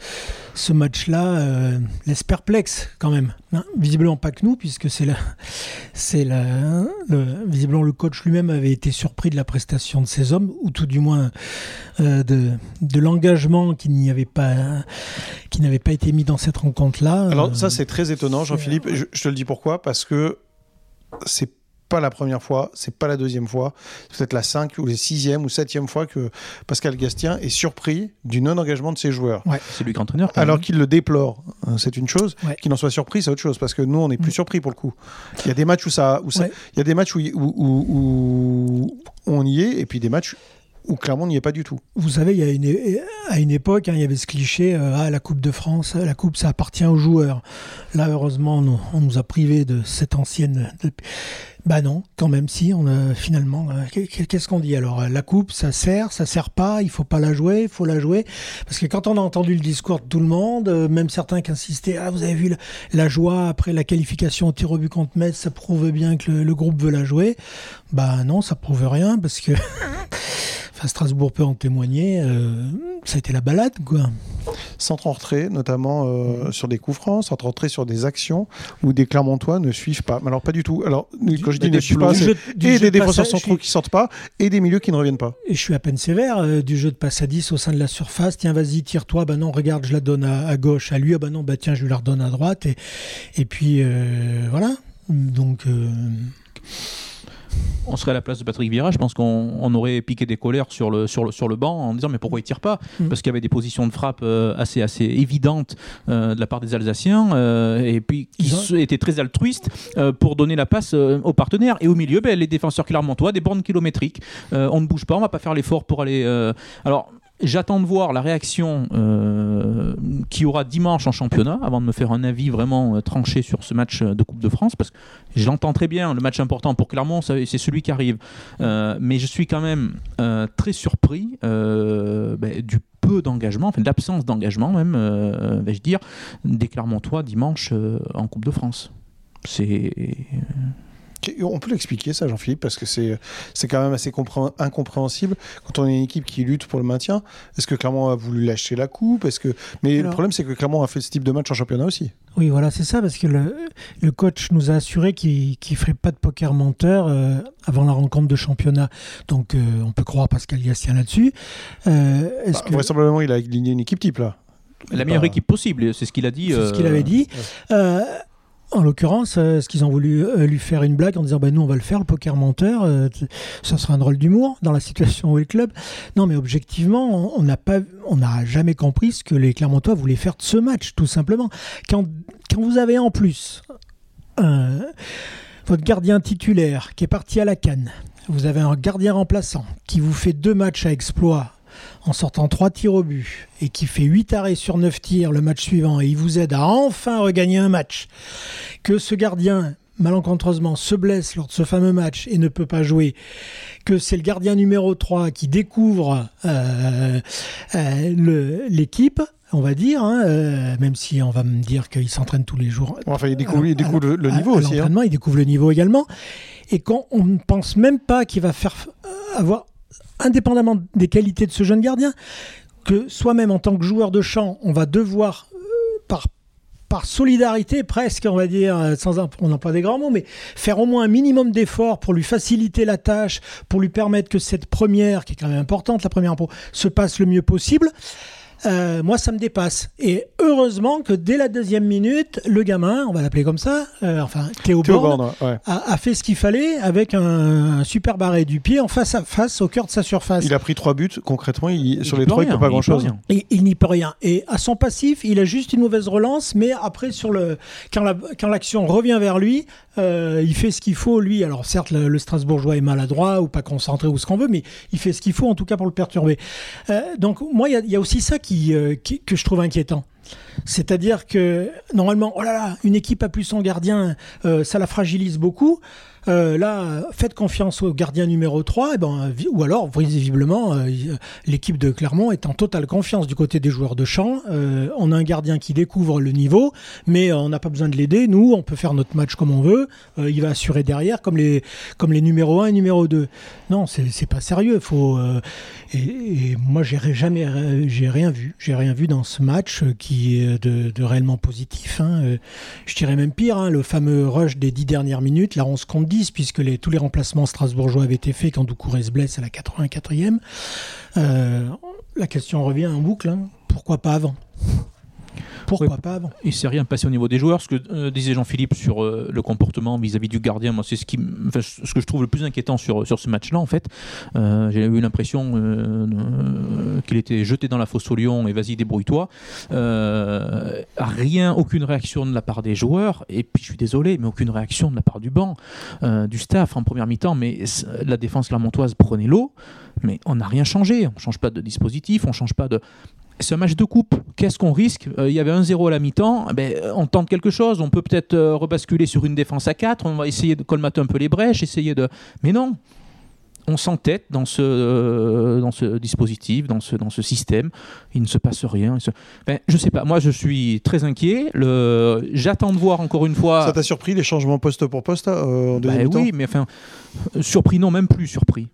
[0.55, 3.33] ce match-là euh, laisse perplexe quand même.
[3.53, 3.65] hein.
[3.79, 5.17] Visiblement pas que nous, puisque c'est la,
[5.95, 10.07] c'est la, hein, le, visiblement le coach lui-même avait été surpris de la prestation de
[10.07, 11.31] ces hommes, ou tout du moins
[12.01, 14.85] euh, de, de l'engagement qui n'y avait pas,
[15.51, 17.29] qui n'avait pas été mis dans cette rencontre-là.
[17.29, 18.89] Alors Euh, ça, c'est très étonnant, Jean-Philippe.
[18.93, 19.81] Je, je te le dis pourquoi?
[19.83, 20.39] Parce que
[21.27, 21.51] c'est
[21.93, 23.75] pas la première fois, c'est pas la deuxième fois,
[24.09, 26.31] c'est peut-être la cinquième ou la sixième ou septième fois que
[26.67, 29.45] Pascal Gastien est surpris du non-engagement de ses joueurs.
[29.77, 30.33] C'est lui qui entraîneur.
[30.35, 32.35] Alors qu'il le déplore, hein, c'est une chose.
[32.63, 34.41] Qu'il en soit surpris, c'est autre chose, parce que nous, on est plus mm.
[34.41, 34.95] surpris pour le coup.
[35.45, 38.99] Il y a des matchs où ça, où il y a des matchs où, où
[39.27, 40.35] on y est, et puis des matchs
[40.87, 41.79] où clairement on n'y est pas du tout.
[41.95, 44.75] Vous savez, il y a une, à une époque, hein, il y avait ce cliché
[44.75, 47.43] euh, ah, la Coupe de France, la Coupe, ça appartient aux joueurs.
[47.95, 50.73] Là, heureusement, on nous a privés de cette ancienne.
[51.65, 52.75] Bah non, quand même, si.
[52.75, 53.69] On a finalement.
[53.71, 56.83] Euh, qu'est-ce qu'on dit alors La Coupe, ça sert, ça sert pas.
[56.83, 58.27] Il faut pas la jouer, il faut la jouer.
[58.67, 61.41] Parce que quand on a entendu le discours de tout le monde, euh, même certains
[61.41, 62.57] qui insistaient ah vous avez vu
[62.93, 66.33] la, joie après la qualification au tir au but contre Metz, ça prouve bien que
[66.33, 67.37] le, le groupe veut la jouer.
[67.93, 69.53] Bah non, ça prouve rien parce que.
[70.89, 72.71] Strasbourg peut en témoigner, euh,
[73.05, 74.11] ça a été la balade, quoi.
[74.79, 78.49] Centre en retrait, notamment euh, sur des coups francs, centre en retrait sur des actions
[78.83, 80.21] où des Clermontois ne suivent pas.
[80.23, 80.83] Mais alors, pas du tout.
[80.87, 81.09] Alors,
[81.43, 84.51] quand je dis ne suivent pas, c'est et des défenseurs centraux qui sortent pas et
[84.51, 85.35] des milieux qui ne reviennent pas.
[85.47, 87.73] Et je suis à peine sévère euh, du jeu de passe à 10 au sein
[87.73, 88.37] de la surface.
[88.37, 89.25] Tiens, vas-y, tire-toi.
[89.25, 91.15] Bah non, regarde, je la donne à, gauche à lui.
[91.15, 92.67] Ah bah non, bah tiens, je lui la redonne à droite.
[92.67, 92.77] Et,
[93.37, 93.83] et puis,
[94.51, 94.75] voilà.
[95.09, 95.67] Donc
[97.87, 100.67] on serait à la place de Patrick Vieira, je pense qu'on aurait piqué des colères
[100.69, 102.79] sur le, sur le, sur le banc en disant mais pourquoi il tire pas?
[103.01, 103.09] Mm.
[103.09, 105.77] Parce qu'il y avait des positions de frappe euh, assez, assez évidentes
[106.09, 109.69] euh, de la part des Alsaciens euh, et puis qui étaient très altruistes
[110.19, 111.77] pour donner la passe aux partenaires.
[111.81, 114.21] Et au milieu, ben, les défenseurs clermontois, des bornes kilométriques.
[114.53, 116.25] on ne bouge pas, on va pas faire l'effort pour aller.
[116.85, 117.11] alors
[117.43, 119.95] J'attends de voir la réaction euh,
[120.31, 123.65] qui aura dimanche en championnat avant de me faire un avis vraiment euh, tranché sur
[123.65, 124.99] ce match de Coupe de France parce que
[125.35, 126.15] je l'entends très bien.
[126.15, 128.19] Le match important pour Clermont, c'est celui qui arrive.
[128.61, 129.95] Euh, mais je suis quand même
[130.57, 135.99] très surpris ben, du peu d'engagement, enfin de l'absence d'engagement même, vais-je dire,
[136.45, 137.73] des Clermontois dimanche
[138.15, 138.93] en Coupe de France.
[139.45, 139.93] C'est
[141.43, 143.19] on peut l'expliquer ça, Jean-Philippe, parce que c'est
[143.55, 144.13] c'est quand même assez
[144.59, 147.23] incompréhensible quand on est une équipe qui lutte pour le maintien.
[147.57, 149.25] Est-ce que Clermont a voulu lâcher la coupe?
[149.25, 151.55] Est-ce que mais le problème c'est que Clermont a fait ce type de match en
[151.55, 152.13] championnat aussi.
[152.37, 153.55] Oui, voilà, c'est ça, parce que le,
[154.01, 157.93] le, coach nous a assuré qu'il ne ferait pas de poker menteur euh, avant la
[157.93, 158.89] rencontre de championnat.
[159.29, 161.35] Donc, euh, on peut croire Pascal Gastien là-dessus.
[161.87, 162.73] Euh, bah, que...
[162.73, 164.37] Vraisemblablement, il a aligné une équipe type là.
[164.91, 166.51] La meilleure équipe possible, c'est ce qu'il a dit.
[166.51, 167.29] C'est ce qu'il avait dit.
[168.73, 171.51] En l'occurrence, euh, est-ce qu'ils ont voulu euh, lui faire une blague en disant bah,
[171.51, 173.09] nous on va le faire, le poker menteur, euh,
[173.63, 175.73] ça sera un drôle d'humour dans la situation où est le club
[176.17, 177.43] Non, mais objectivement, on
[178.17, 181.51] n'a jamais compris ce que les Clermontois voulaient faire de ce match, tout simplement.
[181.89, 182.07] Quand,
[182.51, 183.63] quand vous avez en plus
[184.39, 187.93] votre gardien titulaire qui est parti à la canne,
[188.29, 191.53] vous avez un gardien remplaçant qui vous fait deux matchs à exploit
[192.05, 195.41] en sortant 3 tirs au but et qui fait 8 arrêts sur 9 tirs le
[195.41, 198.09] match suivant et il vous aide à enfin regagner un match,
[198.83, 202.83] que ce gardien malencontreusement se blesse lors de ce fameux match et ne peut pas
[202.83, 203.15] jouer,
[203.85, 207.21] que c'est le gardien numéro 3 qui découvre euh,
[207.75, 212.45] euh, l'équipe, on va dire, hein, euh, même si on va me dire qu'il s'entraîne
[212.45, 212.99] tous les jours.
[213.07, 214.79] Enfin, il découvre, il découvre le, niveau aussi.
[214.79, 214.91] Hein.
[215.05, 216.07] Il découvre le niveau également.
[216.71, 218.75] Et quand on ne pense même pas qu'il va faire
[219.37, 219.67] avoir
[220.19, 222.13] indépendamment des qualités de ce jeune gardien,
[222.85, 225.59] que soi-même en tant que joueur de champ, on va devoir, euh,
[226.09, 226.27] par,
[226.89, 230.25] par solidarité presque, on va dire, euh, sans on n'emploie des grands mots, mais
[230.57, 234.39] faire au moins un minimum d'efforts pour lui faciliter la tâche, pour lui permettre que
[234.39, 237.91] cette première, qui est quand même importante, la première impôt, se passe le mieux possible.
[238.67, 239.91] Euh, moi, ça me dépasse.
[239.99, 244.21] Et heureusement que dès la deuxième minute, le gamin, on va l'appeler comme ça, euh,
[244.21, 245.33] enfin Théo, Borne,
[245.67, 249.61] a, fait ce qu'il fallait avec un, super barré du pied en face à face
[249.61, 250.45] au cœur de sa surface.
[250.45, 251.11] Il a pris trois buts.
[251.25, 251.69] Concrètement,
[252.03, 253.07] sur les trois, il ne peut pas grand-chose.
[253.29, 254.15] Il, n'y peut rien.
[254.23, 257.59] Et à son passif, il a juste une mauvaise relance, mais après, sur le,
[257.93, 259.67] quand l'action revient vers lui,
[259.99, 261.45] euh, il fait ce qu'il faut, lui.
[261.45, 264.99] Alors certes, le, Strasbourgeois est maladroit ou pas concentré ou ce qu'on veut, mais il
[264.99, 266.39] fait ce qu'il faut en tout cas pour le perturber.
[267.19, 270.05] donc moi, il y, y, a aussi ça qui euh, que je trouve inquiétant.
[270.65, 274.87] C'est-à-dire que normalement, oh là là, une équipe à plus son gardien, euh, ça la
[274.87, 275.81] fragilise beaucoup.
[276.29, 280.89] Euh, là, faites confiance au gardien numéro 3, et eh ben, ou alors, visiblement, euh,
[281.47, 284.41] l'équipe de Clermont est en totale confiance du côté des joueurs de champ.
[284.49, 286.73] Euh, on a un gardien qui découvre le niveau,
[287.07, 288.29] mais on n'a pas besoin de l'aider.
[288.29, 289.89] Nous, on peut faire notre match comme on veut.
[290.19, 291.63] il va assurer derrière, comme les,
[291.97, 293.29] comme les 1 et numéro 2.
[293.71, 294.79] Non, c'est pas sérieux.
[294.79, 295.19] Faut,
[295.93, 298.55] et, moi, j'ai jamais rien vu.
[298.59, 302.01] J'ai rien vu dans ce match qui est de, réellement positif.
[302.01, 302.37] Hein.
[302.87, 305.57] Je dirais même pire, hein, le fameux rush des dix dernières minutes.
[305.57, 309.11] Là, on se compte puisque tous les remplacements strasbourgeois avaient été faits quand Doucouré se
[309.11, 310.39] blesse à la 84e.
[311.17, 311.69] Euh,
[312.17, 313.49] la question revient en boucle, hein.
[313.69, 314.35] pourquoi pas avant?
[315.79, 316.03] Pourquoi Oui.
[316.03, 317.61] pas avant Il s'est rien passé au niveau des joueurs.
[317.61, 321.05] Ce que euh, disait Jean-Philippe sur euh, le comportement vis-à-vis du gardien, moi, c'est ce,
[321.07, 323.67] qui, m- enfin, ce que je trouve le plus inquiétant sur, sur ce match-là, en
[323.67, 323.87] fait.
[324.37, 325.53] Euh, J'ai eu l'impression
[327.07, 329.29] qu'il était jeté dans la fosse au lion et vas-y, débrouille-toi.
[330.99, 333.25] Rien, aucune réaction de la part des joueurs.
[333.29, 335.57] Et puis, je suis désolé, mais aucune réaction de la part du banc,
[336.03, 337.35] du staff en première mi-temps.
[337.35, 337.65] Mais
[338.05, 339.53] la défense lamontoise prenait l'eau,
[340.03, 341.07] mais on n'a rien changé.
[341.07, 342.81] On ne change pas de dispositif, on ne change pas de.
[343.43, 344.15] C'est un match de coupe.
[344.37, 346.47] Qu'est-ce qu'on risque Euh, Il y avait un 0 à la mi-temps.
[346.51, 347.81] Eh Ben, euh, on tente quelque chose.
[347.81, 350.07] On peut peut-être euh, rebasculer sur une défense à 4.
[350.07, 351.63] On va essayer de colmater un peu les brèches.
[351.63, 352.09] Essayer de.
[352.43, 352.77] Mais non.
[353.69, 357.71] On s'entête dans ce, euh, dans ce dispositif, dans ce, dans ce système.
[358.13, 358.99] Il ne se passe rien.
[358.99, 359.13] Se-
[359.47, 360.03] Ben, je sais pas.
[360.05, 361.47] Moi, je suis très inquiet.
[361.55, 362.29] Le...
[362.33, 363.65] J'attends de voir encore une fois.
[363.65, 366.21] Ça t'a surpris les changements poste pour poste euh, en Bah deuxième mi-temps?
[366.23, 366.67] oui, mais enfin,
[367.41, 368.67] surpris, non, même plus surpris.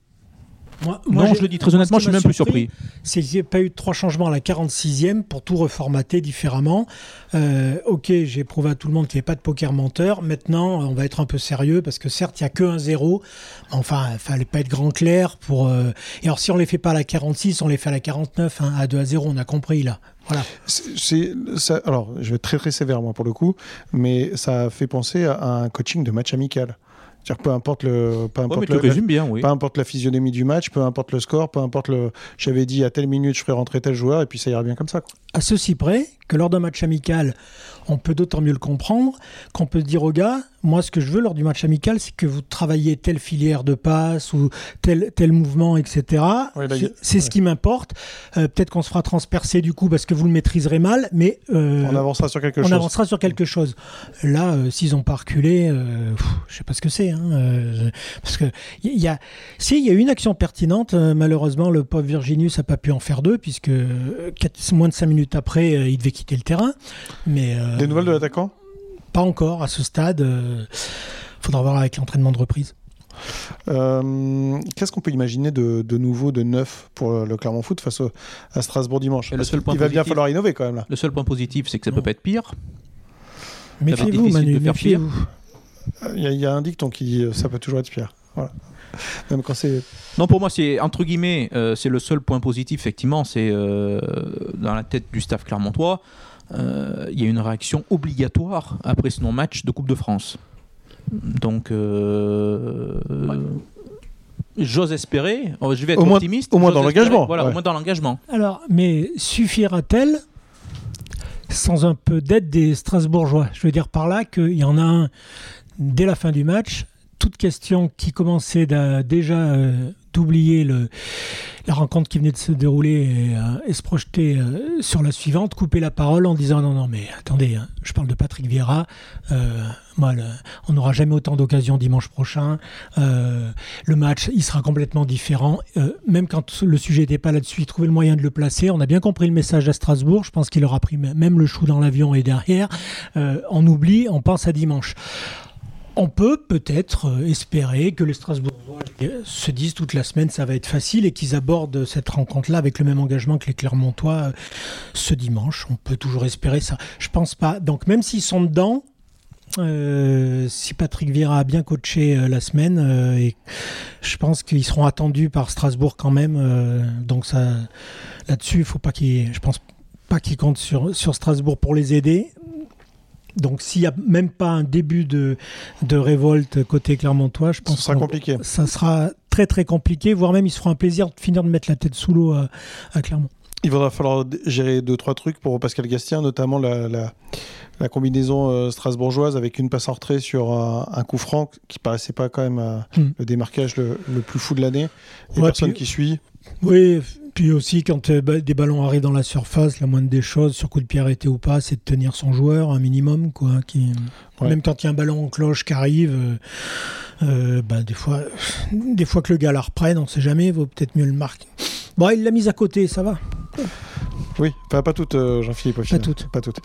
[0.85, 2.71] Moi, non, je le dis très honnêtement, je suis même plus surpris.
[3.03, 6.21] c'est qu'il n'y a pas eu de trois changements à la 46e pour tout reformater
[6.21, 6.87] différemment.
[7.35, 10.23] Euh, ok, j'ai prouvé à tout le monde qu'il n'y avait pas de poker menteur.
[10.23, 12.79] Maintenant, on va être un peu sérieux parce que certes, il n'y a que un
[12.79, 13.23] 0.
[13.71, 15.67] Mais enfin, il fallait pas être grand clair pour.
[15.69, 15.91] euh,
[16.23, 18.01] Et alors, si on les fait pas à la 46, on les fait à la
[18.01, 19.99] 49, hein, à 2 à 0, on a compris là.
[20.29, 20.45] Voilà.
[20.67, 21.33] C'est-
[21.87, 23.57] alors, je vais être très très sévère moi pour le coup,
[23.93, 26.77] mais ça fait penser à un coaching de match amical.
[27.29, 29.43] C'est-à-dire peu importe le, peu importe le- le bien, oui.
[29.43, 32.11] peu importe la physionomie du match, peu importe le score, peu importe le.
[32.39, 34.75] J'avais dit à telle minute je ferai rentrer tel joueur et puis ça ira bien
[34.75, 35.03] comme ça.
[35.03, 35.11] quoi.
[35.35, 37.35] À ceci près que lors d'un match amical,
[37.87, 39.19] on peut d'autant mieux le comprendre
[39.53, 42.15] qu'on peut dire aux gars, moi ce que je veux lors du match amical, c'est
[42.15, 44.51] que vous travaillez telle filière de passe ou
[44.83, 46.23] tel, tel mouvement, etc.
[46.23, 46.53] A-
[47.03, 47.93] C'est- ce qui m'importe.
[48.37, 51.39] Euh, Peut-être qu'on se fera transpercer du coup parce que vous le maîtriserez mal, mais
[51.53, 52.73] euh, On avancera sur quelque on chose.
[52.73, 53.77] avancera sur quelque chose.
[54.23, 57.11] Là, euh, s'ils ont pas reculé, euh, pff, je sais pas ce que c'est.
[57.11, 57.91] Hein, euh,
[58.23, 58.45] parce que
[58.83, 59.19] il y a,
[59.59, 62.91] si il y a une action pertinente, euh, malheureusement le pauvre Virginius a pas pu
[62.91, 66.35] en faire deux puisque euh, quatre- moins de cinq minutes après, euh, il devait quitter
[66.37, 66.73] le terrain.
[67.27, 68.51] Mais euh, Des nouvelles de l'attaquant?
[69.13, 70.21] Pas encore à ce stade.
[70.21, 70.65] euh,
[71.41, 72.75] faudra voir avec l'entraînement de reprise.
[73.69, 78.01] Euh, Qu'est-ce qu'on peut imaginer de, de nouveau, de neuf pour le Clermont Foot face
[78.01, 78.11] au-
[78.53, 79.33] à Strasbourg dimanche?
[79.33, 80.87] Le seul point va bien falloir innover quand même là.
[80.89, 81.97] Le seul point positif, c'est que ça Non.
[81.97, 82.53] peut pas être pire.
[83.81, 84.55] Méfiez-vous, Manu.
[84.59, 84.99] de faire pire.
[85.01, 85.27] Méfiez-vous.
[86.17, 87.91] Il y, a- il y a un dicton qui dit euh, ça peut toujours être
[87.91, 88.13] pire.
[88.35, 88.53] Voilà.
[89.31, 89.83] Même quand c'est.
[90.19, 94.01] Non, pour moi, c'est entre guillemets, euh, c'est le seul point positif, effectivement, c'est euh,
[94.55, 96.01] dans la tête du staff clermontois.
[96.53, 100.37] Euh, Il y a une réaction obligatoire après ce non-match de Coupe de France.
[101.13, 103.01] Donc, euh,
[104.57, 106.53] j'ose espérer, oh, je vais être Au moins- optimiste.
[106.53, 107.51] au moins dans l'engagement, Voilà, ouais.
[107.51, 108.19] au moins dans l'engagement.
[108.29, 110.19] Alors, mais suffira-t-elle
[111.49, 113.49] sans un peu d'aide des Strasbourgeois?
[113.55, 115.09] Je veux dire par là qu'il y en a un
[115.79, 116.85] dès la fin du match.
[117.19, 118.67] Toute question qui commençait
[119.05, 120.65] déjà euh, d'oublier
[121.69, 125.55] la rencontre qui venait de se dérouler et, euh, se projeter euh, sur la suivante,
[125.55, 128.87] couper la parole en disant non, non, mais attendez, hein, je parle de Patrick Vieira.
[129.31, 129.69] euh,
[130.69, 132.59] on n'aura jamais autant d'occasions dimanche prochain.
[132.97, 135.59] Le match, il sera complètement différent.
[136.07, 138.71] Même quand le sujet n'était pas là-dessus, il trouvait le moyen de le placer.
[138.71, 140.23] On a bien compris le message à Strasbourg.
[140.23, 142.69] Je pense qu'il aura pris même le chou dans l'avion et derrière.
[143.17, 144.95] On oublie, on pense à dimanche.
[146.01, 150.45] On peut peut-être euh, espérer que les Strasbourgeois euh, se disent toute la semaine ça
[150.45, 154.13] va être facile et qu'ils abordent cette rencontre-là avec le même engagement que les Clermontois
[154.13, 154.33] euh,
[154.95, 155.67] ce dimanche.
[155.71, 156.79] On peut toujours espérer ça.
[157.01, 157.59] Je pense pas.
[157.59, 158.85] Donc même s'ils sont dedans,
[159.57, 163.35] si Patrick Vieira a bien coaché la semaine, et
[164.03, 167.03] je pense qu'ils seront attendus par Strasbourg quand même.
[167.03, 167.27] donc
[168.29, 169.59] là-dessus, il faut pas qu'ils, je pense
[170.09, 172.31] pas qu'ils comptent sur Strasbourg pour les aider.
[173.41, 175.37] Donc s'il n'y a même pas un début de,
[175.83, 178.37] de révolte côté Clermontois, je pense Ce sera qu'on- compliqué.
[178.43, 181.49] ça sera très très compliqué, voire même ils se feront un plaisir de finir de
[181.49, 182.49] mettre la tête sous l'eau à,
[182.93, 183.29] à Clermont.
[183.65, 187.13] Il va falloir gérer deux trois trucs pour Pascal Gastien, notamment la, la,
[187.81, 191.79] la combinaison euh, strasbourgeoise avec une passe en retrait sur un, un coup franc qui
[191.81, 193.11] paraissait pas quand même euh, Hmm.
[193.19, 194.89] le démarquage le, le plus fou de l'année.
[195.37, 196.21] Et Ouais, personne puis- qui suit.
[196.63, 197.01] Oui,
[197.39, 200.69] puis aussi quand euh, des ballons arrivent dans la surface, la moindre des choses, sur
[200.69, 203.31] coup de pied arrêté ou pas, c'est de tenir son joueur un minimum.
[203.31, 203.93] Quoi, qui...
[204.41, 204.49] Ouais.
[204.49, 206.35] Même quand il y a un ballon en cloche qui arrive, euh,
[207.23, 208.23] euh, bah, des, fois,
[208.73, 211.13] des fois que le gars la reprenne, on sait jamais, il vaut peut-être mieux le
[211.13, 211.47] marquer.
[211.97, 213.21] Bon, il l'a mise à côté, ça va.
[214.39, 215.83] Oui, enfin, pas toutes, euh, Jean-Philippe.
[215.83, 216.01] final.
[216.03, 216.29] toutes.
[216.29, 216.61] Pas toutes.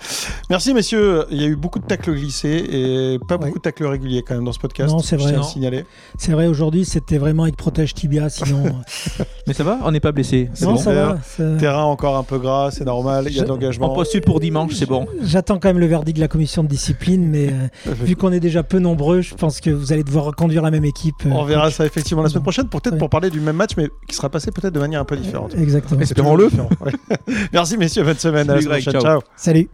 [0.49, 1.25] Merci, messieurs.
[1.31, 3.45] Il y a eu beaucoup de tacles glissés et pas Ouais.
[3.47, 4.91] beaucoup de tacles réguliers quand même dans ce podcast.
[4.93, 5.31] Non, c'est Je vrai.
[5.31, 5.47] tiens à Non.
[5.47, 5.85] le signaler.
[6.17, 8.63] C'est vrai, aujourd'hui, c'était vraiment avec protège tibia, sinon.
[9.47, 10.49] Mais ça va, on n'est pas blessé.
[10.53, 10.77] C'est non, bon.
[10.77, 11.17] ça va.
[11.23, 13.25] ça- Terrain encore un peu gras, c'est normal.
[13.27, 13.89] Il y a de Je- On l'engagement.
[13.93, 15.05] postule pour dimanche, c'est bon.
[15.21, 18.39] J'attends quand même le verdict de la commission de discipline, mais euh, vu qu'on est
[18.39, 21.15] déjà peu nombreux, je pense que vous allez devoir conduire la même équipe.
[21.25, 22.97] euh, On verra ça effectivement la semaine prochaine, peut-être Ouais.
[22.99, 25.55] pour parler du même match, mais qui sera passé peut-être de manière un peu différente.
[25.57, 25.99] Exactement.
[26.01, 26.49] Espérons-le.
[27.51, 28.49] Merci messieurs, bonne semaine.
[28.49, 28.93] À la prochaine.
[28.93, 29.01] ciao.
[29.01, 29.21] ciao.
[29.35, 29.69] Salut.